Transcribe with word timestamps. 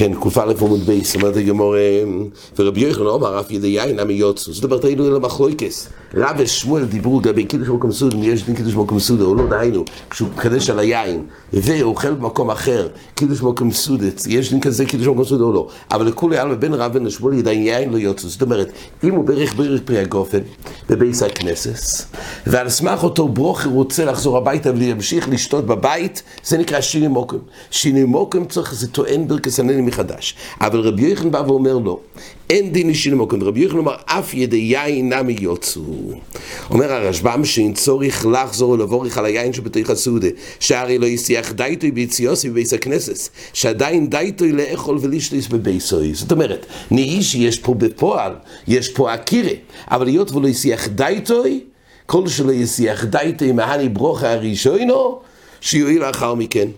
כן, 0.00 0.14
ק"א 0.14 0.52
עמוד 0.60 0.80
ב', 0.80 1.16
אומרת 1.16 1.36
הגמרא, 1.36 1.74
ורבי 2.58 2.80
יוחנן 2.80 3.06
אומר 3.06 3.40
אף 3.40 3.50
ידי 3.50 3.66
יין 3.66 3.98
נמי 3.98 4.12
יצאו, 4.12 4.52
זאת 4.52 4.64
אומרת 4.64 4.84
היינו 4.84 5.08
אלה 5.08 5.18
מחלוקת. 5.18 5.88
רב 6.14 6.36
ושמואל 6.38 6.84
דיברו 6.84 7.20
לגבי 7.20 7.44
קידוש 7.44 7.68
במקום 7.68 7.92
סעודה, 7.92 8.16
אם 8.16 8.22
יש 8.22 8.44
דין 8.44 8.56
קידוש 8.56 8.74
במקום 8.74 8.98
סעודה 8.98 9.24
או 9.24 9.34
לא, 9.34 9.46
דהיינו, 9.46 9.84
כשהוא 10.10 10.28
מקדש 10.28 10.70
על 10.70 10.78
היין, 10.78 11.24
ואוכל 11.52 12.14
במקום 12.14 12.50
אחר, 12.50 12.88
קידוש 13.14 13.42
במקום 13.42 13.70
סעודה, 13.70 14.06
יש 14.26 14.50
דין 14.50 14.60
כזה 14.60 14.84
קידוש 14.84 15.06
במקום 15.06 15.24
סעודה 15.24 15.44
או 15.44 15.52
לא, 15.52 15.68
אבל 15.90 16.06
לכולי 16.06 16.38
עלמא 16.38 16.54
בין 16.54 16.74
רב 16.74 16.96
ושמואל 17.04 17.34
ידי 17.34 17.62
יין 17.62 17.92
לא 17.92 17.98
יצאו, 17.98 18.28
זאת 18.28 18.42
אומרת, 18.42 18.72
אם 19.04 19.14
הוא 19.14 19.24
ברך 19.24 19.54
ברך 19.54 19.80
פרי 19.84 19.98
הגפן, 19.98 20.38
בבית 20.88 21.22
הכנסת, 21.22 22.06
ועל 22.46 22.68
סמך 22.68 23.02
אותו 23.04 23.28
ברכה 23.28 23.68
רוצה 23.68 24.04
לחזור 24.04 24.36
הביתה 24.36 24.70
ולהמשיך 24.70 25.28
לשתות 25.28 25.66
בבית, 25.66 26.22
זה 26.44 26.58
נקרא 26.58 26.80
שינוי 26.80 27.08
מקום. 27.08 27.38
שיני 27.70 28.04
מוקם 28.04 28.44
צריך, 28.44 28.74
זה 28.74 28.88
טוען 28.88 29.28
ברכס 29.28 29.60
הנני 29.60 29.82
מחדש. 29.90 30.34
אבל 30.60 30.80
רבי 30.80 31.02
יוחנן 31.02 31.30
בא 31.30 31.42
ואומר 31.46 31.78
לו, 31.78 32.00
אין 32.50 32.72
דין 32.72 32.88
אישי 32.88 33.10
למוקם, 33.10 33.42
רבי 33.42 33.60
יוחנן 33.60 33.78
אומר, 33.78 33.94
אף 34.06 34.34
ידי 34.34 34.56
יין 34.56 35.12
נמי 35.12 35.36
יוצאו. 35.40 35.82
אומר 36.70 36.92
הרשב"ם 36.92 37.44
שאין 37.44 37.74
צורך 37.74 38.26
לחזור 38.32 38.70
ולבורך 38.70 39.18
על 39.18 39.24
היין 39.24 39.52
שבתוך 39.52 39.90
הסעודה, 39.90 40.28
שהרי 40.60 40.98
לא 40.98 41.06
יסיח 41.06 41.52
דייטוי 41.52 41.90
ביציוסי 41.90 42.50
בביס 42.50 42.74
הכנסס, 42.74 43.30
שעדיין 43.52 44.10
דייטוי 44.10 44.52
לאכול 44.52 44.98
ולשליס 45.00 45.46
בביסוי. 45.46 46.14
זאת 46.14 46.32
אומרת, 46.32 46.66
נהי 46.90 47.22
שיש 47.22 47.58
פה 47.58 47.74
בפועל, 47.74 48.32
יש 48.68 48.88
פה 48.88 49.14
אקירה, 49.14 49.52
אבל 49.90 50.06
היות 50.06 50.32
ולא 50.32 50.48
יסיח 50.48 50.88
דייטוי, 50.88 51.60
כל 52.06 52.28
שלא 52.28 52.52
יסיח 52.52 53.04
דייטוי 53.04 53.52
מהני 53.52 53.88
ברוכה 53.88 54.32
הראשונו, 54.32 55.20
שיועיל 55.60 56.00
לאחר 56.06 56.34
מכן. 56.34 56.68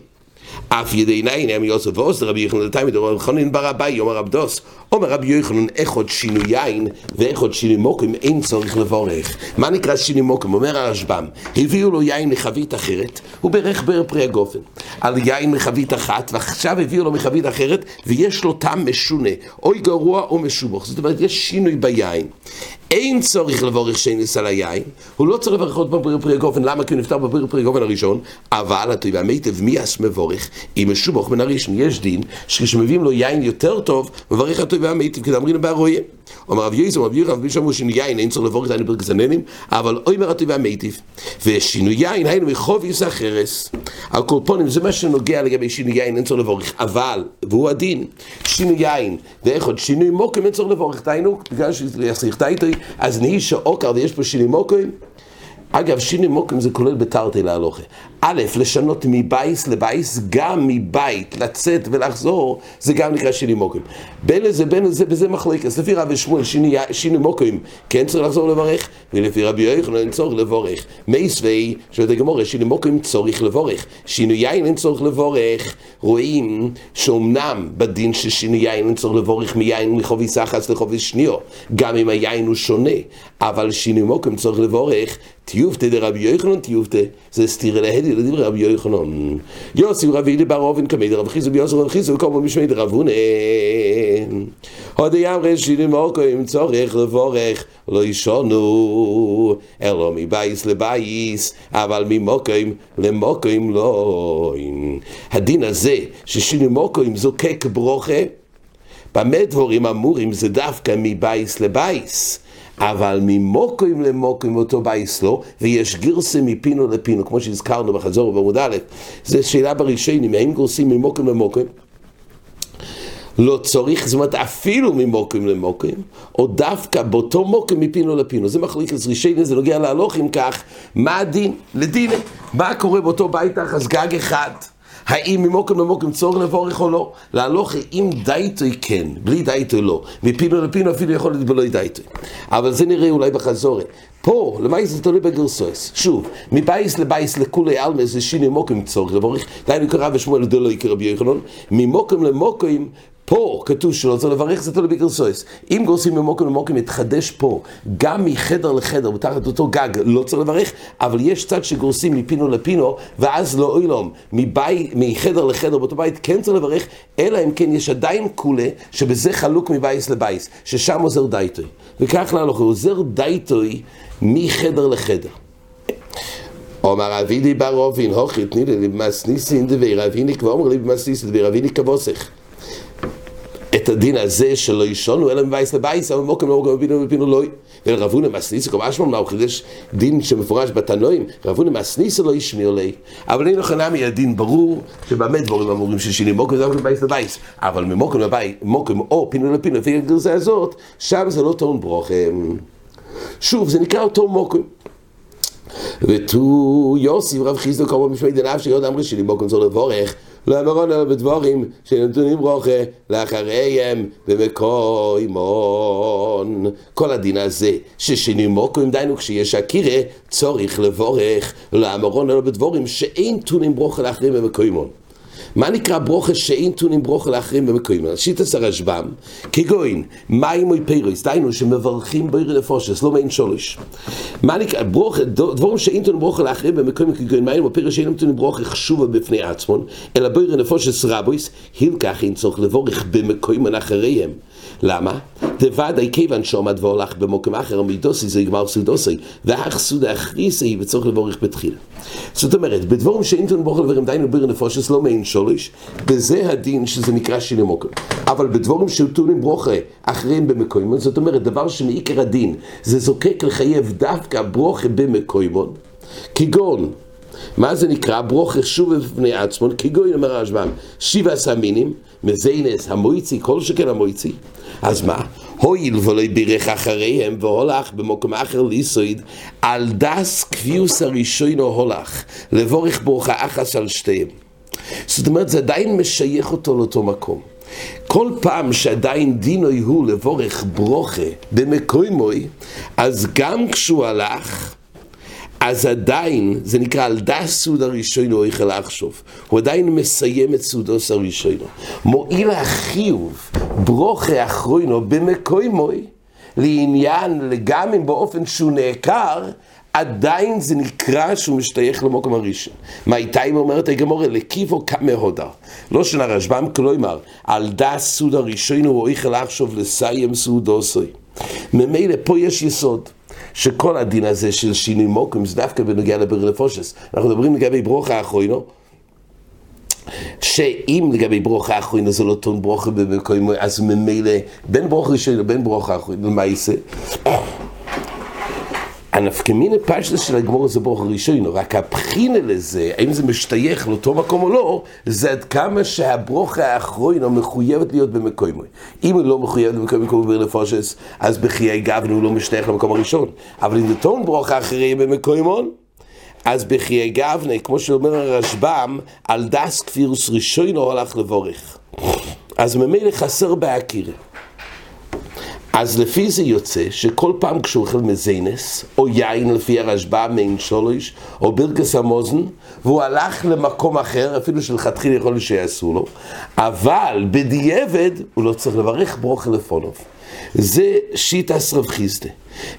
אף 0.69 0.95
ידי 0.95 1.23
נאי 1.23 1.47
נעמי 1.47 1.67
יוסף 1.67 1.99
ועוז 1.99 2.23
רבי 2.23 2.41
יוחנן 2.41 2.61
לתאי 2.61 2.85
מדבר 2.85 3.19
חנין 3.19 3.53
בר 3.53 3.71
אביי 3.71 4.01
אומר 4.01 4.17
עבדוס 4.17 4.61
אומר 4.93 5.09
רבי 5.11 5.27
יוחנן 5.27 5.67
איך 5.77 5.91
עוד 5.91 6.09
שינוי 6.09 6.43
יין 6.49 6.89
ואיך 7.15 7.41
עוד 7.41 7.55
שינוי 7.55 7.77
מוקם 7.77 8.15
אין 8.15 8.41
צורך 8.41 8.77
לבורך 8.77 9.37
מה 9.59 9.71
נקרא 9.71 9.97
שינוי 9.97 10.23
מוקם 10.23 10.55
אומר 10.55 10.79
הרשב"ם 10.79 11.27
הביאו 11.57 11.91
לו 11.91 12.03
יין 12.03 12.29
מחבית 12.29 12.75
אחרת 12.75 13.21
הוא 13.41 13.51
ברך 13.51 13.83
בר 13.83 14.03
פרי 14.05 14.25
הגופן. 14.25 14.59
על 15.01 15.19
יין 15.19 15.51
מחבית 15.51 15.95
אחת 15.95 16.31
ועכשיו 16.35 16.81
הביאו 16.81 17.05
לו 17.05 17.13
מחבית 17.13 17.47
אחרת 17.47 17.85
ויש 18.07 18.45
לו 18.45 18.53
טעם 18.53 18.87
משונה 18.87 19.31
אוי 19.63 19.79
גרוע 19.79 20.21
או 20.23 20.39
משובח. 20.39 20.85
זאת 20.85 20.99
אומרת 20.99 21.21
יש 21.21 21.49
שינוי 21.49 21.77
ביין. 21.77 22.27
אין 22.93 23.21
צורך 23.21 23.63
לבורך 23.63 23.99
שיינס 23.99 24.37
על 24.37 24.47
היין, 24.47 24.83
הוא 25.17 25.29
לא 25.29 25.37
צריך 25.37 25.55
לברך 25.57 25.77
עוד 25.77 25.91
בבריר 25.91 26.19
פרי 26.19 26.35
הגופן, 26.35 26.63
למה? 26.63 26.85
כי 26.85 26.95
הוא 26.95 27.01
נפטר 27.01 27.19
בבריר 27.19 27.47
פרי 27.51 27.61
הגופן 27.61 27.83
הראשון, 27.83 28.21
אבל 28.53 28.91
הטובה 28.91 29.21
המיטב, 29.21 29.63
מי 29.63 29.83
אס 29.83 30.01
מבורך? 30.01 30.51
אם 30.77 30.89
משובח 30.93 31.29
מן 31.29 31.41
הראשון, 31.41 31.75
יש 31.79 32.01
דין, 32.01 32.21
שכשמביאים 32.49 33.05
לו 33.05 33.13
יין 33.13 33.43
יותר 33.43 33.81
טוב, 33.81 34.11
מברך 34.31 34.61
הטובה 34.61 34.82
המיטב, 34.91 35.23
כי 35.23 35.37
אמרינו 35.37 35.61
בהרויה. 35.61 36.01
אומר 36.49 36.63
רב 36.63 36.75
יזו, 36.75 37.05
רב 37.05 37.17
ירם, 37.17 37.49
שאמרו 37.49 37.73
שינוי 37.73 37.93
יין, 37.93 38.19
אין 38.19 38.31
צורך 38.31 38.47
לבורך 38.47 38.67
את 38.67 38.71
העין 38.71 38.87
ברכס 38.87 39.11
הננים, 39.11 39.43
אבל 39.73 40.01
אוי 40.07 40.15
אומר 40.15 40.31
הטובה 40.31 40.55
המיטב. 40.55 40.89
ושינוי 41.47 41.95
יין, 41.95 42.27
היינו 42.27 42.47
מחוב 42.47 42.85
יסע 42.85 43.11
חרס. 43.11 43.71
על 44.11 44.23
כל 44.23 44.41
פונים, 44.45 44.69
זה 44.69 44.81
מה 44.81 44.93
שנוגע 44.93 45.43
לגבי 45.43 45.71
שינוי 45.71 45.93
יין, 45.93 46.17
אין 46.17 46.25
צורך 46.25 46.41
לבורך, 46.41 46.73
אבל, 46.79 47.25
והוא 47.43 47.69
הדין, 47.69 48.05
שינוי 48.45 48.77
יין, 48.79 49.17
ואיך 49.45 49.67
עוד 49.67 49.79
שינוי 49.79 50.11
מוקם, 50.11 50.45
אין 50.45 50.53
צורך 50.53 50.73
לבורך, 50.73 51.05
דהיינו, 51.05 51.39
בגלל 51.53 51.73
שזה 51.73 52.07
יחסיך 52.07 52.39
דייטוי, 52.39 52.73
אז 52.99 53.21
נהי 53.21 53.41
שעוקר 53.41 53.93
ויש 53.95 54.13
פה 54.13 54.25
שיני 54.25 54.47
מוקרים. 54.47 54.91
אגב, 55.73 55.99
שיני 55.99 56.27
מוקרים 56.27 56.61
זה 56.61 56.71
כולל 56.71 56.95
בתרתי 56.95 57.43
להלוכה. 57.43 57.83
א', 58.25 58.43
לשנות 58.57 59.07
מבייס 59.09 59.69
לבייס, 59.69 60.21
גם 60.31 60.67
מבית, 60.67 61.37
לצאת 61.41 61.89
ולחזור, 61.91 62.61
זה 62.81 62.93
גם 62.93 63.15
נקרא 63.15 63.33
שיני 63.33 63.55
מוקרים. 63.55 63.83
בין 64.23 64.43
לזה, 64.43 64.65
בין 64.65 64.85
לזה, 64.85 65.05
בזה 65.05 65.29
מחלקת. 65.29 65.79
לפי 65.79 65.95
רבי 65.95 66.17
שמואל, 66.17 66.45
שיני, 66.45 66.75
שיני 66.91 67.19
מוקרים, 67.19 67.59
כן 67.91 68.07
צריך 68.07 68.25
לחזור 68.25 68.49
לברך, 68.49 68.89
ולפי 69.15 69.45
רבי 69.45 69.63
יוחנן 69.63 69.97
אין 69.97 70.11
צורך 70.11 70.35
לבורך. 70.35 70.87
מייסווי, 71.09 71.75
שואלת 71.91 72.11
הגמורה, 72.11 72.45
שיני 72.45 72.65
מוקרים 72.65 72.99
צורך 72.99 73.43
לבורך. 73.43 73.87
שיני 74.07 74.35
יין 74.35 74.67
אין 74.67 74.75
צורך 74.75 75.03
לבורך. 75.03 75.77
רואים 76.01 76.71
שאומנם 76.95 77.69
בדין 77.77 78.13
ששיני 78.13 78.57
יין 78.57 78.87
אין 78.87 78.95
צורך 78.95 79.17
לבורך 79.17 79.57
מיין 79.57 79.93
מחובי 79.97 80.29
סחס 80.29 80.71
לחובי 80.71 80.99
שניו, 80.99 81.35
גם 81.75 81.97
אם 81.97 82.09
היין 82.09 82.47
הוא 82.47 82.55
שונה, 82.55 82.91
אבל 83.41 83.71
שיני 83.71 84.03
מוקרים 84.03 84.37
צורך 84.37 84.59
לבורך. 84.59 85.19
טיובטה 85.45 85.89
דרבי 85.89 86.21
יוחנן 86.21 86.61
טיובטה, 86.61 86.99
זה 87.33 87.47
סתירה 87.47 87.81
להדי 87.81 88.12
לדברי 88.15 88.43
רבי 88.43 88.61
יוחנן. 88.61 89.37
יוסי 89.75 90.07
רבי 90.07 90.37
אלי 90.37 90.45
בר 90.45 90.57
אובן 90.57 90.87
כמי 90.87 91.09
דרב 91.09 91.29
חיסו 91.29 91.51
ביוסו 91.51 91.81
רב 91.81 91.89
חיסו 91.89 92.15
וכל 92.15 92.27
פעם 92.33 92.45
משמי 92.45 92.67
דרב 92.67 92.93
הונן. 92.93 93.11
הודי 94.97 95.29
אמרי 95.29 95.57
שיני 95.57 95.87
מוקו 95.87 96.23
אם 96.23 96.45
צורך 96.45 96.97
לבורך 96.97 97.65
לא 97.89 98.05
ישונו, 98.05 99.57
אלו 99.83 100.13
מבייס 100.17 100.67
לבייס, 100.67 101.55
אבל 101.73 102.05
ממוקוים 102.09 102.75
למוקוים 102.99 103.75
לא. 103.75 104.55
הדין 105.31 105.65
הזה 105.65 105.97
ששיני 106.25 106.67
מוקוים 106.69 107.17
זוקק 107.17 107.67
ברוכה, 107.73 108.23
במה 109.15 109.45
דבורים 109.45 109.87
אמורים 109.87 110.33
זה 110.33 110.49
דווקא 110.49 110.95
מבייס 110.99 111.61
לבייס. 111.61 112.39
אבל 112.79 113.21
ממוקוים 113.23 114.03
למוקוים 114.03 114.57
אותו 114.57 114.81
בייס 114.81 115.23
לא, 115.23 115.43
ויש 115.61 115.97
גרסה 115.97 116.43
מפינו 116.43 116.89
לפינו, 116.89 117.25
כמו 117.25 117.41
שהזכרנו 117.41 117.93
בחזור 117.93 118.33
בעמוד 118.33 118.59
א', 118.59 118.77
זו 119.25 119.39
שאלה 119.43 119.75
בראשונים, 119.75 120.35
האם 120.35 120.53
גורסים 120.53 120.89
ממוקוים 120.89 121.29
למוקוים? 121.29 121.67
לא 123.39 123.57
צריך, 123.63 124.07
זאת 124.07 124.15
אומרת 124.15 124.35
אפילו 124.35 124.93
ממוקוים 124.93 125.47
למוקוים, 125.47 126.03
או 126.39 126.47
דווקא 126.47 127.03
באותו 127.03 127.45
מוקוים 127.45 127.81
מפינו 127.81 128.17
לפינו. 128.17 128.49
זה 128.49 128.59
מחליק 128.59 128.93
לזרישני, 128.93 129.45
זה 129.45 129.55
נוגע 129.55 129.79
להלוך 129.79 130.17
אם 130.17 130.29
כך, 130.29 130.63
מה 130.95 131.19
הדין? 131.19 131.55
לדינה. 131.75 132.15
מה 132.55 132.75
קורה 132.75 133.01
באותו 133.01 133.29
בית 133.29 133.59
גג 133.89 134.15
אחד? 134.15 134.51
האם 135.07 135.43
ממוקם 135.43 135.79
למוקם 135.79 136.11
צורך 136.11 136.37
לבורך 136.37 136.81
או 136.81 136.91
לא? 136.91 137.13
להלוך 137.33 137.75
אם 137.93 138.11
דייטוי 138.25 138.79
כן, 138.81 139.07
בלי 139.25 139.43
דייטוי 139.43 139.81
לא. 139.81 140.03
מפינו 140.23 140.65
לפינו 140.65 140.91
אפילו 140.91 141.13
יכול 141.13 141.33
להיות 141.33 141.45
בלא 141.45 141.67
דייטוי. 141.67 142.05
אבל 142.51 142.73
זה 142.73 142.87
נראה 142.87 143.11
אולי 143.11 143.31
בחזורת. 143.31 143.87
פה, 144.23 144.59
למעשה 144.63 144.87
זה 144.87 145.03
תלוי 145.03 145.21
בגרסויס. 145.21 145.93
שוב, 145.95 146.29
מבייס 146.53 146.99
לבייס 146.99 147.39
לכולי 147.39 147.79
עלמא 147.79 148.05
זה 148.05 148.21
שיני 148.21 148.49
מוקם 148.49 148.83
צורך 148.83 149.13
לבורך. 149.15 149.47
דיינו 149.67 149.89
קרא 149.89 150.11
ושמואל 150.13 150.45
דלו 150.45 150.71
יקרא 150.71 150.95
ביוחנן. 150.95 151.39
ממוקם 151.71 152.23
למוקם 152.23 152.87
פה 153.25 153.63
כתוב 153.67 153.95
שלא 153.95 154.17
צריך 154.17 154.33
לברך, 154.33 154.63
זה 154.63 154.75
תלוי 154.75 154.89
בגרסויס. 154.89 155.45
אם 155.71 155.83
גורסים 155.87 156.15
ממוקם 156.15 156.47
למוקם, 156.47 156.75
מתחדש 156.75 157.31
פה, 157.31 157.61
גם 157.99 158.25
מחדר 158.25 158.73
לחדר, 158.73 159.11
בתחת 159.11 159.47
אותו 159.47 159.67
גג, 159.67 159.89
לא 160.05 160.23
צריך 160.23 160.43
לברך, 160.43 160.73
אבל 161.01 161.19
יש 161.21 161.45
צד 161.45 161.65
שגורסים 161.65 162.17
מפינו 162.17 162.49
לפינו, 162.49 162.97
ואז 163.19 163.59
לא 163.59 163.67
אוילום, 163.67 164.13
מבי, 164.33 164.91
מחדר 164.95 165.45
לחדר 165.45 165.79
באותו 165.79 165.97
בית, 165.97 166.19
כן 166.23 166.43
צריך 166.43 166.57
לברך, 166.57 166.87
אלא 167.19 167.39
אם 167.45 167.51
כן 167.53 167.73
יש 167.73 167.89
עדיין 167.89 168.29
כולה, 168.35 168.69
שבזה 168.91 169.33
חלוק 169.33 169.71
מבייס 169.71 170.11
לבייס, 170.11 170.49
ששם 170.65 171.01
עוזר 171.01 171.27
דייטוי. 171.27 171.67
וכך 172.01 172.35
להלוך, 172.35 172.59
הוא 172.59 172.69
עוזר 172.69 173.03
דייטוי 173.03 173.83
מחדר 174.23 174.87
לחדר. 174.87 175.29
אומר 176.85 177.21
אבידי 177.21 177.55
בר 177.55 177.75
אובין, 177.77 178.15
הוכי 178.15 178.47
תני 178.47 178.65
לי 178.65 178.89
במסניסין 178.89 179.67
דבר 179.67 180.07
אביני 180.07 180.35
כבר 180.35 180.51
אומר 180.51 180.69
לי 180.69 180.79
במסניסין 180.79 181.31
דבר 181.31 181.49
אביני 181.49 181.71
כבוסך. 181.71 182.29
את 183.83 183.89
הדין 183.89 184.17
הזה 184.17 184.57
שלא 184.57 184.85
ישונו 184.85 185.31
אלא 185.31 185.43
מבייס 185.43 185.75
לבייס, 185.75 186.11
אבל 186.11 186.23
מוקם 186.23 186.49
לא 186.49 186.57
מוקם 186.57 186.71
ופינו 186.75 187.03
ופינו 187.07 187.27
לא 187.27 187.43
ורבונה 187.87 188.29
מסניסה, 188.29 188.71
כמו 188.71 188.89
אשמון 188.89 189.11
מה 189.11 189.19
הוא 189.19 189.27
חידש 189.27 189.63
דין 189.95 190.23
שמפורש 190.23 190.71
בתנועים, 190.71 191.27
רבונה 191.45 191.71
מסניסה 191.71 192.23
לא 192.23 192.35
ישמיר 192.35 192.71
לי, 192.71 192.93
אבל 193.29 193.49
אין 193.49 193.59
לך 193.59 193.71
נמי 193.73 194.05
הדין 194.05 194.37
ברור 194.37 194.83
שבאמת 195.09 195.45
דבורים 195.45 195.71
אמורים 195.71 195.99
ששינים 195.99 196.35
מוקם 196.35 196.57
זה 196.57 196.67
מבייס 196.67 197.03
לבייס, 197.03 197.39
אבל 197.59 197.85
ממוקם 197.85 198.19
לבייס, 198.19 198.53
מוקם 198.63 199.01
או 199.01 199.31
פינו 199.31 199.53
לפינו, 199.53 199.79
לפי 199.79 199.97
הגרסה 199.97 200.33
הזאת, 200.33 200.75
שם 200.99 201.25
זה 201.29 201.43
לא 201.43 201.55
טעון 201.59 201.81
ברוכם. 201.81 202.57
שוב, 203.41 203.69
זה 203.69 203.81
נקרא 203.81 204.03
אותו 204.03 204.29
מוקם. 204.29 204.61
ותו 206.03 206.95
יוסי 206.99 207.41
ורב 207.41 207.57
חיסדו 207.57 207.87
קרוב 207.87 208.13
משמי 208.13 208.31
דנאב 208.31 208.61
שיוד 208.61 208.85
אמרי 208.85 209.05
שלי 209.05 209.23
בו 209.23 209.39
קונצור 209.39 209.65
לבורך 209.65 210.15
לא 210.47 210.61
אמרון 210.61 210.93
אלא 210.93 211.05
בדבורים 211.05 211.65
שנתונים 211.85 212.39
ברוכה 212.39 212.71
לאחריהם 213.11 214.07
במקוימון 214.29 215.37
כל 216.95 217.11
הדין 217.11 217.37
הזה 217.37 217.73
ששינים 217.99 218.51
מוקוים 218.51 218.91
דיינו 218.91 219.17
כשיש 219.17 219.55
הקירה 219.55 220.01
צורך 220.31 220.79
לבורך. 220.79 221.53
לא 221.73 221.95
אמרון 221.95 222.31
אלא 222.31 222.41
בדבורים 222.41 222.87
שאין 222.87 223.39
תונים 223.39 223.75
ברוכה 223.75 224.03
לאחריהם 224.03 224.35
במקוימון 224.35 224.89
מה 225.57 225.71
נקרא 225.71 225.99
ברוכה 225.99 226.35
שאין 226.35 226.73
טונים 226.73 227.03
ברוכה 227.03 227.31
לאחרים 227.31 227.67
במקויים? 227.67 228.07
שיטס 228.17 228.55
הרשב"ם, 228.55 229.05
כגוין, 229.53 230.03
מים 230.29 230.71
או 230.71 230.77
פירוס, 230.87 231.23
דהיינו 231.23 231.53
שמברכים 231.53 232.31
בירי 232.31 232.59
נפושס, 232.59 233.03
לא 233.03 233.11
מעין 233.11 233.31
שולש. 233.31 233.79
מה 234.43 234.59
נקרא, 234.59 234.83
ברוכה, 234.83 235.25
דבורים 235.25 235.79
שאין 235.79 236.05
טונים 236.05 236.21
ברוכה 236.21 236.43
לאחרים 236.43 236.75
במקויים 236.75 237.15
כגוין 237.15 237.45
מים 237.45 237.65
או 237.65 237.73
פירוס 237.73 237.95
שאין 237.95 238.15
טונים 238.15 238.37
ברוכה 238.37 238.65
חשובה 238.65 239.07
בפני 239.07 239.43
עצמון, 239.43 239.87
אלא 240.17 240.29
בירי 240.29 240.57
נפושס 240.57 241.05
רבויס, 241.05 241.51
הילקח 241.81 242.23
אין 242.23 242.35
צורך 242.35 242.59
לבורך 242.59 243.05
במקויים 243.11 243.75
אחריהם. 243.75 244.31
למה? 244.83 245.19
דוודאי 245.59 246.09
כיוון 246.13 246.45
שעומד 246.45 246.77
והולך 246.81 247.17
במוקם 247.17 247.55
אחר, 247.55 247.83
מידוסי 247.83 248.29
זה 248.29 248.41
יגמר 248.41 248.67
סודוסי, 248.67 249.17
ואח 249.45 249.79
סודה 249.79 250.13
אחריסי 250.13 250.77
וצריך 250.81 251.07
לבורך 251.07 251.39
בתחילה. 251.43 251.77
זאת 252.35 252.55
אומרת, 252.55 252.85
בדבורים 252.85 253.25
שאינטון 253.25 253.65
בוכל 253.65 253.83
ורם 253.83 254.05
דיינו 254.05 254.31
ביר 254.31 254.47
נפושס 254.47 254.91
לא 254.91 255.03
מעין 255.03 255.25
שולש, 255.25 255.71
בזה 256.07 256.51
הדין 256.51 256.87
שזה 256.87 257.13
נקרא 257.13 257.41
שיני 257.41 257.63
מוקם. 257.63 257.89
אבל 258.27 258.47
בדבורים 258.47 258.89
שאינטונים 258.89 259.41
ברוכה 259.41 259.75
אחרים 260.03 260.49
במקוימון, 260.49 260.99
זאת 260.99 261.17
אומרת, 261.17 261.43
דבר 261.43 261.69
שמעיקר 261.69 262.21
הדין, 262.21 262.55
זה 262.83 262.99
זוקק 262.99 263.45
לחייב 263.45 263.93
דווקא 263.97 264.43
ברוכה 264.43 264.89
במקוימון, 264.89 265.73
כגון 266.35 266.93
מה 267.57 267.75
זה 267.75 267.89
נקרא? 267.89 268.21
ברוכה 268.21 268.63
שוב 268.63 268.95
בפני 268.95 269.33
עצמו, 269.33 269.69
כגון 269.79 270.13
אומר 270.13 270.37
הרשב"ם, 270.37 270.69
שבעה 270.99 271.37
סמינים, 271.37 271.93
מזיינס, 272.25 272.91
המויצי, 272.91 273.39
כל 273.43 273.61
שכן 273.61 273.89
המויצי. 273.89 274.33
אז 274.83 275.03
מה? 275.03 275.21
הואיל 275.57 275.97
ולא 275.97 276.23
בירך 276.35 276.69
אחריהם 276.69 277.37
והולך 277.41 277.93
במקום 277.93 278.35
אחר 278.35 278.63
ליסויד 278.63 279.23
על 279.63 279.89
דס 279.93 280.45
קביוס 280.45 281.03
הראשונו 281.03 281.65
הולך 281.65 282.25
לבורך 282.53 283.03
ברוכה 283.05 283.35
אחס 283.37 283.77
על 283.77 283.89
שתיהם. 283.89 284.29
זאת 285.07 285.27
אומרת 285.27 285.49
זה 285.49 285.59
עדיין 285.59 285.97
משייך 285.97 286.53
אותו 286.53 286.77
לאותו 286.77 287.03
מקום. 287.03 287.41
כל 288.07 288.31
פעם 288.41 288.73
שעדיין 288.73 289.41
דינוי 289.41 289.79
הוא 289.79 290.07
לבורך 290.07 290.65
ברוכה 290.75 291.23
במקוימוי 291.53 292.47
אז 292.97 293.29
גם 293.35 293.69
כשהוא 293.71 294.05
הלך 294.07 294.75
אז 295.65 295.87
עדיין, 295.87 296.61
זה 296.65 296.79
נקרא 296.79 297.05
על 297.05 297.21
דס 297.21 297.69
הראשון 297.81 298.31
הוא 298.31 298.45
איכל 298.45 298.79
לחשוב. 298.79 299.23
הוא 299.49 299.59
עדיין 299.59 299.89
מסיים 299.89 300.55
את 300.55 300.63
סודוס 300.63 301.11
הראשון. 301.11 301.57
מועיל 302.05 302.51
החיוב, 302.51 303.51
ברוכה 303.85 304.45
אחרונו 304.45 305.01
במקוימוי, 305.01 306.05
לעניין, 306.57 307.51
גם 307.65 307.95
אם 307.95 308.07
באופן 308.07 308.47
שהוא 308.47 308.73
נעקר, 308.73 309.43
עדיין 309.93 310.61
זה 310.61 310.75
נקרא 310.75 311.35
שהוא 311.35 311.59
משתייך 311.59 312.05
למוקם 312.05 312.35
הראשון. 312.35 312.75
מה 313.07 313.17
איתה 313.17 313.43
אם 313.43 313.57
אומרת 313.57 313.89
הגמורה? 313.89 314.29
לקיבו 314.29 314.87
כמהודה. 314.87 315.47
לא 315.93 316.05
שנה 316.05 316.27
רשב"ם, 316.27 316.67
כלומר, 316.77 317.19
על 317.45 317.73
דס 317.73 318.23
הראשון 318.33 318.85
הוא 318.85 319.09
איכל 319.09 319.43
לחשוב 319.43 319.79
לסיים 319.79 320.35
סודוסוי. 320.35 321.07
ממילא 321.73 322.15
פה 322.25 322.39
יש 322.39 322.63
יסוד. 322.63 323.09
שכל 323.55 323.97
הדין 323.97 324.25
הזה 324.25 324.53
של 324.53 324.73
שינוי 324.73 325.07
מוקרים 325.07 325.47
זה 325.47 325.57
דווקא 325.57 325.83
בנוגע 325.83 326.19
לבריא 326.19 326.49
לפושס. 326.49 326.95
אנחנו 327.15 327.31
מדברים 327.31 327.57
לגבי 327.57 327.83
ברוכה 327.83 328.15
האחרונו, 328.15 328.65
שאם 330.41 331.11
לגבי 331.13 331.41
ברוכה 331.41 331.77
האחרונו 331.77 332.13
זה 332.13 332.25
לא 332.25 332.35
טון 332.35 332.63
ברוכה 332.63 332.91
במקום, 332.91 333.51
אז 333.59 333.81
ממילא 333.81 334.31
בין 334.69 334.89
ברוכה 334.89 335.13
ראשון 335.13 335.37
לבין 335.37 335.65
ברוכה 335.65 335.93
האחרונו, 335.93 336.31
מה 336.31 336.43
יעשה? 339.15 339.27
הנפקמינה 339.27 339.77
פשטה 339.87 340.17
של 340.17 340.37
הגמור 340.37 340.69
זה 340.69 340.81
ברוך 340.81 341.01
הראשון, 341.01 341.47
רק 341.47 341.75
הבחינה 341.75 342.39
לזה, 342.39 342.93
האם 342.99 343.13
זה 343.13 343.23
משתייך 343.23 343.89
לאותו 343.89 344.15
מקום 344.15 344.43
או 344.43 344.49
לא, 344.49 344.83
זה 345.07 345.31
עד 345.31 345.45
כמה 345.45 345.85
שהברוך 345.85 346.59
האחרון 346.59 347.25
מחויבת 347.25 347.93
להיות 347.93 348.11
במקומו. 348.13 348.63
אם 349.05 349.15
הוא 349.15 349.23
לא 349.23 349.39
מחויבת 349.39 349.75
במקומו 349.75 350.09
כמו 350.09 350.25
ביר 350.25 350.45
נפושס, 350.45 350.97
אז 351.21 351.39
בחיי 351.39 351.81
גבנו 351.81 352.15
הוא 352.15 352.23
לא 352.23 352.31
משתייך 352.31 352.69
למקום 352.69 352.93
הראשון. 352.93 353.29
אבל 353.63 353.79
אם 353.79 353.91
נתון 353.91 354.25
ברוך 354.25 354.51
האחרים 354.51 354.99
במקומו, 354.99 355.63
אז 356.45 356.65
בחיי 356.65 357.11
גבנה, 357.11 357.59
כמו 357.59 357.79
שאומר 357.79 358.15
הרשב"ם, 358.15 358.99
על 359.29 359.49
דס 359.49 359.83
כפירוס 359.83 360.31
ראשון 360.31 360.77
הוא 360.77 360.93
הלך 360.93 361.17
לבורך. 361.17 361.79
אז 362.59 362.77
ממילא 362.77 363.11
חסר 363.11 363.55
בהכירה. 363.55 364.13
אז 365.73 366.01
לפי 366.01 366.31
זה 366.31 366.43
יוצא 366.43 366.85
שכל 366.91 367.33
פעם 367.39 367.63
כשהוא 367.63 367.87
אוכל 367.87 367.99
מזיינס, 367.99 368.85
או 368.99 369.09
יין 369.09 369.55
לפי 369.55 369.81
הרשב"א 369.81 370.27
מעין 370.31 370.59
שולש, 370.59 371.15
או 371.41 371.53
ברכס 371.53 371.95
המוזן, 371.95 372.43
והוא 372.85 373.03
הלך 373.03 373.45
למקום 373.45 373.99
אחר, 373.99 374.37
אפילו 374.37 374.63
שלכתחילה 374.63 375.17
יכול 375.17 375.33
להיות 375.33 375.43
שיעשו 375.43 375.93
לו, 375.93 376.05
אבל 376.59 377.25
בדיעבד 377.31 378.11
הוא 378.35 378.45
לא 378.45 378.53
צריך 378.53 378.77
לברך 378.77 379.19
ברוך 379.21 379.47
לפונוב. 379.47 379.95
זה 380.55 380.97
שיטס 381.15 381.75
רב 381.75 381.87
חיסדה. 381.87 382.29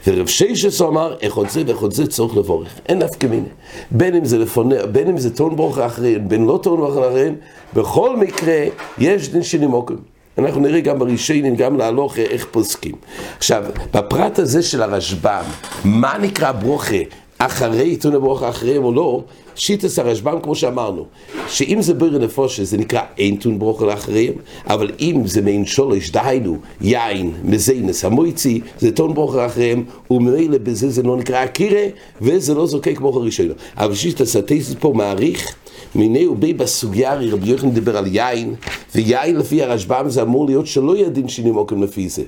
ורב 0.07 0.28
שיישס 0.28 0.81
אמר, 0.81 1.16
איך 1.22 1.36
עוד 1.36 1.50
זה 1.50 1.63
ואיך 1.66 1.80
עוד 1.80 1.94
זה 1.94 2.07
צריך 2.07 2.38
לבורך. 2.38 2.68
אין 2.90 3.00
נפקא 3.00 3.28
מיני. 3.28 3.48
בין 3.92 4.16
אם 4.16 4.25
זה 4.25 4.38
לפוניה, 4.38 4.86
בין 4.86 5.07
אם 5.07 5.18
זה 5.18 5.36
טון 5.36 5.56
ברוך 5.56 5.78
האחרים, 5.78 6.30
בין 6.30 6.45
לא 6.45 6.60
טון 6.63 6.78
ברוך 6.80 6.98
האחרים, 6.98 7.36
בכל 7.74 8.18
מקרה 8.18 8.63
יש 8.98 9.30
דין 9.30 9.44
שנימוקים. 9.44 10.12
אנחנו 10.38 10.62
נראה 10.62 10.81
גם 10.81 11.00
ברישיינים, 11.00 11.56
גם 11.56 11.77
להלוך 11.77 12.18
איך 12.18 12.47
פוסקים. 12.51 12.95
עכשיו, 13.38 13.63
בפרט 13.94 14.39
הזה 14.39 14.63
של 14.63 14.81
הרשב"ם, 14.81 15.44
מה 15.85 16.18
נקרא 16.21 16.51
ברוכה 16.51 16.95
אחרי 17.38 17.89
עיתון 17.89 18.15
הברוכה 18.15 18.50
אחריהם 18.50 18.83
או 18.83 18.94
לא, 18.94 19.24
שיטס 19.56 20.00
הרשב"ם 20.00 20.39
כמו 20.44 20.56
שאמרנו, 20.56 21.06
שאם 21.47 21.81
זה 21.81 21.94
ברי 21.94 22.19
נפושה 22.19 22.63
זה 22.63 22.77
נקרא 22.77 23.01
אין 23.18 23.35
טון 23.35 23.59
ברוכה 23.59 23.85
לאחריהם, 23.85 24.33
אבל 24.68 24.91
אם 25.00 25.21
זה 25.25 25.41
מעין 25.41 25.65
שולש, 25.65 26.09
דהיינו 26.09 26.57
יין, 26.81 27.31
מזיינס, 27.44 28.06
המויצי, 28.06 28.62
זה 28.80 28.91
טון 28.91 29.13
ברוכה 29.13 29.44
לאחריהם, 29.44 29.83
וממילא 30.12 30.57
בזה 30.57 30.89
זה 30.89 31.03
לא 31.03 31.18
נקרא 31.18 31.44
אקירה, 31.44 31.83
וזה 32.21 32.53
לא 32.53 32.68
זוקק 32.68 33.00
ברוכה 33.00 33.19
ראשונה. 33.19 33.53
אבל 33.77 33.94
שיטס 33.94 34.35
הטייסס 34.35 34.75
פה 34.80 34.94
מעריך 34.95 35.56
מיני 35.95 36.27
ובי 36.27 36.53
בסוגיירי, 36.53 37.31
רבי 37.31 37.50
יוחנן 37.50 37.71
דיבר 37.71 37.97
על 37.97 38.07
יין, 38.07 38.56
ויין 38.95 39.35
לפי 39.35 39.63
הרשב"ם 39.63 40.06
זה 40.09 40.21
אמור 40.21 40.45
להיות 40.45 40.68
שלא 40.68 40.95
יהיה 40.95 41.09
דין 41.09 41.27
שינים 41.27 41.56
עוקם 41.56 41.83
לפי 41.83 42.09
זה. 42.09 42.24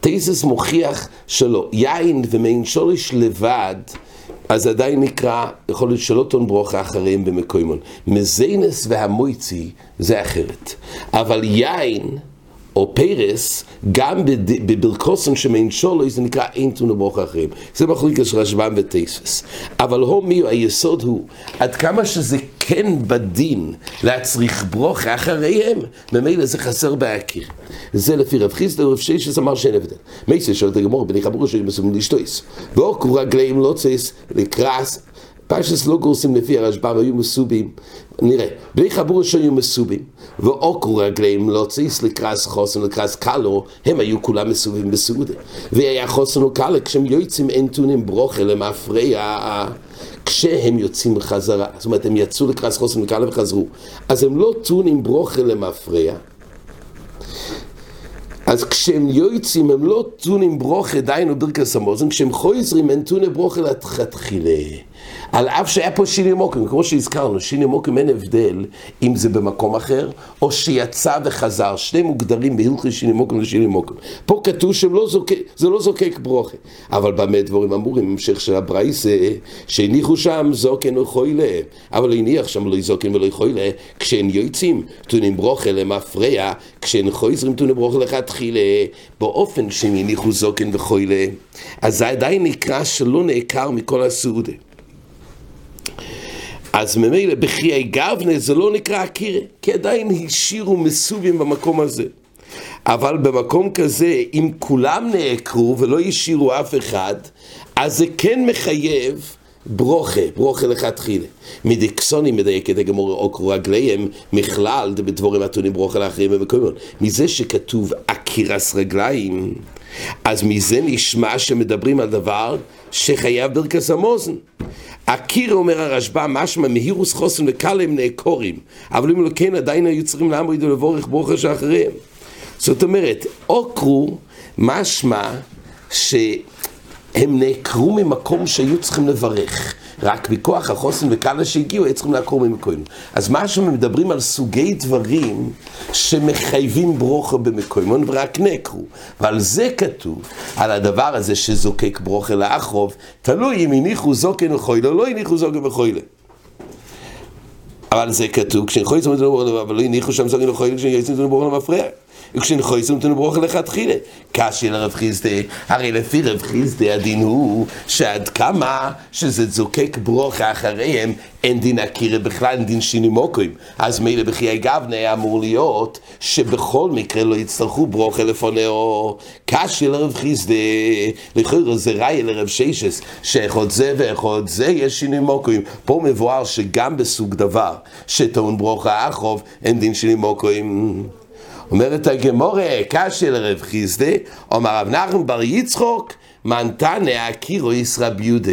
טייסס 0.00 0.44
מוכיח 0.44 1.08
שלא, 1.26 1.68
יין 1.72 2.22
ומעין 2.30 2.64
שורש 2.64 3.12
לבד, 3.14 3.76
אז 4.48 4.66
עדיין 4.66 5.00
נקרא, 5.00 5.46
יכול 5.68 5.88
להיות 5.88 6.00
שלא 6.00 6.26
טון 6.28 6.46
ברוכה 6.46 6.80
אחריהם 6.80 7.24
במקוימון. 7.24 7.78
מזיינס 8.06 8.86
והמויצי 8.88 9.70
זה 9.98 10.22
אחרת. 10.22 10.74
אבל 11.12 11.44
יין... 11.44 12.18
או 12.76 12.94
פרס, 12.94 13.64
גם 13.92 14.22
בברכוסן 14.66 15.36
שמין 15.36 15.70
שולוי, 15.70 16.10
זה 16.10 16.22
נקרא 16.22 16.44
אין 16.54 16.70
תונו 16.70 16.96
ברוך 16.96 17.18
אחרים. 17.18 17.50
זה 17.76 17.86
מחליקה 17.86 18.24
של 18.24 18.38
רשב"ם 18.38 18.74
וטייסס. 18.76 19.42
אבל 19.80 20.00
הו 20.00 20.22
מי, 20.22 20.42
היסוד 20.46 21.02
הוא, 21.02 21.24
עד 21.58 21.74
כמה 21.76 22.04
שזה 22.04 22.38
כן 22.60 22.92
בדין 23.06 23.74
להצריך 24.04 24.64
ברוך 24.70 25.06
אחריהם, 25.06 25.78
ממילא 26.12 26.46
זה 26.46 26.58
חסר 26.58 26.94
בהכיר. 26.94 27.44
זה 27.92 28.16
לפי 28.16 28.38
רב 28.38 28.52
חיסדא 28.52 28.82
ורב 28.82 28.98
ששס 28.98 29.38
אמר 29.38 29.54
שאין 29.54 29.74
הבדל. 29.74 29.96
מייסה 30.28 30.54
שואלת 30.54 30.76
הגמור, 30.76 31.06
בני 31.06 31.22
חברו 31.22 31.48
שהיו 31.48 31.64
מסוים 31.64 31.94
לשטויס. 31.94 32.42
ואוקו 32.76 33.14
רגליהם 33.14 33.60
לא 33.60 33.72
צייס 33.76 34.12
לקרס 34.34 35.02
פרשס 35.46 35.86
לא 35.86 35.96
גורסים 35.96 36.36
לפי 36.36 36.58
הרשב"ם 36.58 36.98
היו 36.98 37.14
מסובים, 37.14 37.70
נראה, 38.22 38.46
בני 38.74 38.90
חבורה 38.90 39.24
שהיו 39.24 39.52
מסובים, 39.52 40.02
ואוקרו 40.38 40.96
רגליהם 40.96 41.50
לא 41.50 41.66
ציס 41.68 42.02
לקרס 42.02 42.46
חוסן 42.46 42.82
לקרס 42.82 43.16
קלו, 43.16 43.64
הם 43.84 44.00
היו 44.00 44.22
כולם 44.22 44.50
מסובים 44.50 44.90
בסעודה. 44.90 45.34
והיה 45.72 46.06
חוסן 46.06 46.42
וקלה, 46.42 46.80
כשהם 46.80 47.06
יוצאים 47.06 47.50
אין 47.50 47.68
טונים 47.68 48.06
ברוכה 48.06 48.42
למפרע, 48.42 49.66
כשהם 50.26 50.78
יוצאים 50.78 51.20
חזרה, 51.20 51.66
זאת 51.76 51.86
אומרת 51.86 52.06
הם 52.06 52.16
יצאו 52.16 52.46
לקרס 52.46 52.76
חוסן 52.76 53.02
וקלה 53.02 53.28
וחזרו, 53.28 53.66
אז 54.08 54.22
הם 54.22 54.38
לא 54.38 54.52
טונים 54.62 55.02
ברוכה 55.02 55.42
למפרע, 55.42 56.12
אז 58.46 58.64
כשהם 58.64 59.08
יוצאים 59.08 59.70
הם 59.70 59.84
לא 59.84 60.06
טונים 60.22 60.58
ברוכה, 60.58 61.00
דיינו 61.00 61.38
ברכס 61.38 61.76
המוזן, 61.76 62.08
כשהם 62.08 62.32
חוזרים 62.32 62.90
הם 62.90 63.02
טוני 63.02 63.28
ברוכה 63.28 63.60
לתחילה. 63.60 64.50
על 65.34 65.48
אף 65.48 65.70
שהיה 65.70 65.90
פה 65.90 66.06
שיני 66.06 66.32
מוקים, 66.32 66.68
כמו 66.68 66.84
שהזכרנו, 66.84 67.40
שיני 67.40 67.64
מוקים 67.64 67.98
אין 67.98 68.08
הבדל 68.08 68.64
אם 69.02 69.16
זה 69.16 69.28
במקום 69.28 69.74
אחר, 69.76 70.10
או 70.42 70.52
שיצא 70.52 71.18
וחזר, 71.24 71.76
שני 71.76 72.02
מוגדרים 72.02 72.56
בהלכי 72.56 72.92
שיני 72.92 73.12
מוקים 73.12 73.40
לשיני 73.40 73.66
מוקים. 73.66 73.96
פה 74.26 74.40
כתוב 74.44 74.74
שזה 74.74 74.88
לא 74.88 75.08
לא 75.62 75.80
זוקק 75.80 76.18
ברוכה. 76.22 76.56
אבל 76.92 77.12
במה 77.12 77.42
דבורים 77.42 77.72
אמורים, 77.72 78.10
המשך 78.10 78.40
של 78.40 78.54
הברייס, 78.54 79.06
שהניחו 79.66 80.16
שם 80.16 80.50
זוקן 80.52 80.98
וחוילה, 80.98 81.60
אבל 81.92 82.12
הניח 82.12 82.48
שם 82.48 82.66
לא 82.66 82.80
זוקן 82.80 83.14
ולא 83.14 83.30
חוילה, 83.30 83.70
כשהם 83.98 84.28
יוצאים, 84.30 84.82
טונים 85.08 85.36
ברוכה 85.36 85.72
למפרע, 85.72 86.52
כשהם 86.80 87.10
חוזרים 87.10 87.54
טונים 87.54 87.74
ברוכה 87.74 87.98
לכתחילה, 87.98 88.60
באופן 89.20 89.70
שהם 89.70 89.96
הניחו 89.96 90.32
זוקן 90.32 90.70
וחוילה. 90.72 91.26
אז 91.82 91.98
זה 91.98 92.08
עדיין 92.08 92.42
נקרא 92.42 92.84
שלא 92.84 93.24
נעקר 93.24 93.70
מכל 93.70 94.02
הסעודה. 94.02 94.52
אז 96.72 96.96
ממילא 96.96 97.34
בחיי 97.34 97.82
גבנה 97.82 98.38
זה 98.38 98.54
לא 98.54 98.72
נקרא 98.72 99.04
אקירה, 99.04 99.40
כי 99.62 99.72
עדיין 99.72 100.08
השאירו 100.26 100.76
מסובים 100.76 101.38
במקום 101.38 101.80
הזה. 101.80 102.04
אבל 102.86 103.16
במקום 103.16 103.70
כזה, 103.70 104.22
אם 104.34 104.50
כולם 104.58 105.10
נעקרו 105.14 105.78
ולא 105.78 106.00
השאירו 106.00 106.52
אף 106.52 106.74
אחד, 106.74 107.14
אז 107.76 107.98
זה 107.98 108.06
כן 108.18 108.46
מחייב 108.46 109.36
ברוכה, 109.66 110.20
ברוכה 110.36 110.66
לכתחילה. 110.66 111.26
מדקסוני 111.64 112.32
מדייקת 112.32 112.78
הגמור 112.78 113.12
עוקרו 113.12 113.48
רגליהם, 113.48 114.08
מכלל 114.32 114.92
בדבורים 114.96 115.44
אתונים 115.44 115.72
ברוכה 115.72 115.98
לאחרים 115.98 116.30
במקומות. 116.30 116.74
מזה 117.00 117.28
שכתוב 117.28 117.92
עקירס 118.06 118.74
רגליים, 118.74 119.54
אז 120.24 120.42
מזה 120.42 120.80
נשמע 120.80 121.38
שמדברים 121.38 122.00
על 122.00 122.10
דבר 122.10 122.56
שחייב 122.90 123.54
ברכס 123.54 123.90
המוזן. 123.90 124.34
הקיר 125.06 125.54
אומר 125.54 125.80
הרשב"א, 125.80 126.26
משמע 126.28 126.68
מהירוס 126.68 127.12
חוסן 127.12 127.44
וקלם 127.46 127.96
נעקורים, 127.96 128.58
אבל 128.90 129.10
אם 129.10 129.24
לא 129.24 129.30
כן 129.34 129.54
עדיין 129.54 129.86
היו 129.86 130.04
צריכים 130.04 130.30
לעמוד 130.30 130.62
ולבורך 130.62 131.06
ברוכה 131.06 131.36
שאחריהם. 131.36 131.92
זאת 132.58 132.82
אומרת, 132.82 133.26
עוקרו 133.46 134.16
משמע 134.58 135.30
ש... 135.90 136.14
הם 137.14 137.38
נעקרו 137.38 137.92
ממקום 137.92 138.46
שהיו 138.46 138.80
צריכים 138.80 139.08
לברך. 139.08 139.74
רק 140.04 140.30
מכוח 140.30 140.70
החוסן 140.70 141.06
וקאלה 141.10 141.44
שהגיעו, 141.44 141.84
היו 141.84 141.94
צריכים 141.94 142.12
לעקור 142.12 142.40
ממקוים. 142.40 142.84
אז 143.14 143.28
מה 143.28 143.48
שמדברים 143.48 144.10
על 144.10 144.20
סוגי 144.20 144.74
דברים 144.74 145.52
שמחייבים 145.92 146.98
ברוכה 146.98 147.36
במקוימון 147.36 148.04
ורק 148.06 148.40
נעקרו. 148.40 148.82
ועל 149.20 149.40
זה 149.40 149.70
כתוב, 149.76 150.22
על 150.56 150.70
הדבר 150.70 151.16
הזה 151.16 151.34
שזוקק 151.34 152.00
ברוכה 152.00 152.34
לאחרוב, 152.34 152.94
תלוי 153.22 153.64
אם 153.64 153.72
הניחו 153.72 154.14
זוקן 154.14 154.52
וחוילה 154.52 154.88
או 154.88 154.94
לא 154.94 155.06
הניחו 155.06 155.36
זוקן 155.36 155.66
וחוילה. 155.66 156.00
אבל 157.92 158.12
זה 158.12 158.28
כתוב, 158.28 158.66
כשנחוי 158.66 159.00
זאת 159.00 159.22
אומרת, 159.22 159.48
אבל 159.62 159.74
לא 159.74 159.80
הניחו 159.82 160.12
שם 160.12 160.28
זוקן 160.28 160.48
וחוילה, 160.48 160.76
כשנחוי 160.76 161.02
זאת 161.02 161.18
אומרת, 161.18 161.52
למפרע. 161.52 162.03
וכשנחויסום 162.34 163.00
תנו 163.00 163.14
ברוך 163.14 163.36
לכתחילה. 163.36 163.94
קשי 164.32 164.70
לרב 164.70 164.94
חיסדה, 164.94 165.30
הרי 165.68 165.92
לפי 165.92 166.22
רב 166.22 166.42
חיסדה 166.42 166.94
הדין 166.94 167.22
הוא 167.22 167.66
שעד 167.86 168.28
כמה 168.28 168.92
שזה 169.12 169.46
זוקק 169.46 169.98
ברוך 170.02 170.40
אחריהם, 170.40 171.12
אין 171.44 171.60
דין 171.60 171.78
אקירה 171.78 172.18
בכלל, 172.18 172.56
אין 172.56 172.64
דין 172.64 172.80
שיני 172.80 173.08
מוקרים. 173.08 173.54
אז 173.78 174.00
מילא 174.00 174.22
בחיי 174.22 174.58
גבנה 174.58 175.12
אמור 175.12 175.40
להיות 175.40 175.98
שבכל 176.20 176.90
מקרה 176.90 177.24
לא 177.24 177.34
יצטרכו 177.34 177.86
ברוך 177.86 178.20
לפונאו. 178.20 179.18
קשי 179.46 179.88
לרב 179.88 180.14
חיסדה, 180.14 180.54
לכאורה 181.36 181.76
זה 181.76 181.92
ראי 181.92 182.22
לרב 182.22 182.46
ששס, 182.46 183.00
שאיכות 183.22 183.70
זה 183.70 183.94
ואיכות 183.96 184.48
זה 184.48 184.66
יש 184.66 185.00
שיני 185.00 185.18
מוקרים. 185.18 185.62
פה 185.84 186.00
מבואר 186.04 186.44
שגם 186.44 186.96
בסוג 186.96 187.34
דבר 187.34 187.74
שטעון 188.06 188.58
ברוך 188.58 188.86
האחרוב, 188.86 189.42
אין 189.64 189.80
דין 189.80 189.94
שיני 189.94 190.14
מוקרים. 190.14 191.23
אומרת 191.70 192.06
הגמורה, 192.06 192.68
קשה 192.88 193.30
לרב 193.30 193.62
חיסדה, 193.62 194.12
אומר 194.52 194.70
רב 194.70 194.88
נחמן 194.88 195.26
בר 195.26 195.42
יצחוק, 195.42 196.12
מן 196.44 196.68
תנא 196.76 197.28
אקירויס 197.30 197.98
רב 197.98 198.20
יהודה. 198.20 198.52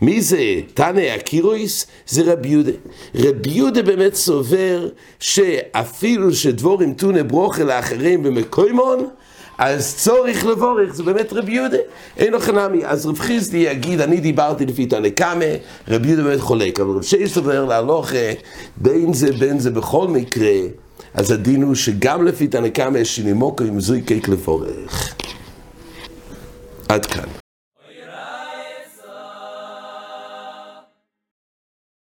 מי 0.00 0.20
זה 0.20 0.60
תנא 0.74 1.14
אקירויס? 1.14 1.86
זה 2.06 2.32
רב 2.32 2.46
יהודה. 2.46 2.72
רב 3.14 3.46
יהודה 3.46 3.82
באמת 3.82 4.14
סובר 4.14 4.88
שאפילו 5.20 6.32
שדבורים 6.32 6.94
תונה 6.94 7.22
ברוכה 7.22 7.64
לאחרים 7.64 8.22
במקוימון, 8.22 9.08
אז 9.58 9.96
צורך 9.96 10.44
לבורך, 10.46 10.94
זה 10.94 11.02
באמת 11.02 11.32
רב 11.32 11.48
יהודה, 11.48 11.76
אין 12.16 12.32
לו 12.32 12.40
חנמי. 12.40 12.84
אז 12.84 13.06
רב 13.06 13.18
חיסדי 13.18 13.56
יגיד, 13.56 14.00
אני 14.00 14.20
דיברתי 14.20 14.66
לפי 14.66 14.86
תנא 14.86 15.08
קמא, 15.08 15.44
רב 15.88 16.06
יהודה 16.06 16.22
באמת 16.22 16.40
חולק, 16.40 16.80
אבל 16.80 16.96
רב 16.96 17.02
שייס 17.02 17.34
סובר 17.34 17.64
להלוכה, 17.64 18.32
בין 18.76 19.12
זה 19.12 19.32
בין 19.32 19.58
זה 19.58 19.70
בכל 19.70 20.08
מקרה. 20.08 20.50
אז 21.14 21.30
הדין 21.30 21.62
הוא 21.62 21.74
שגם 21.74 22.24
לפי 22.24 22.48
תנא 22.48 22.68
קמא 22.68 22.98
יש 22.98 23.16
שינוי 23.16 23.32
מוקר 23.32 23.64
עם 23.64 23.80
זוי 23.80 24.02
קייק 24.02 24.28
לבורך. 24.28 25.14
עד 26.88 27.06
כאן. 27.06 27.43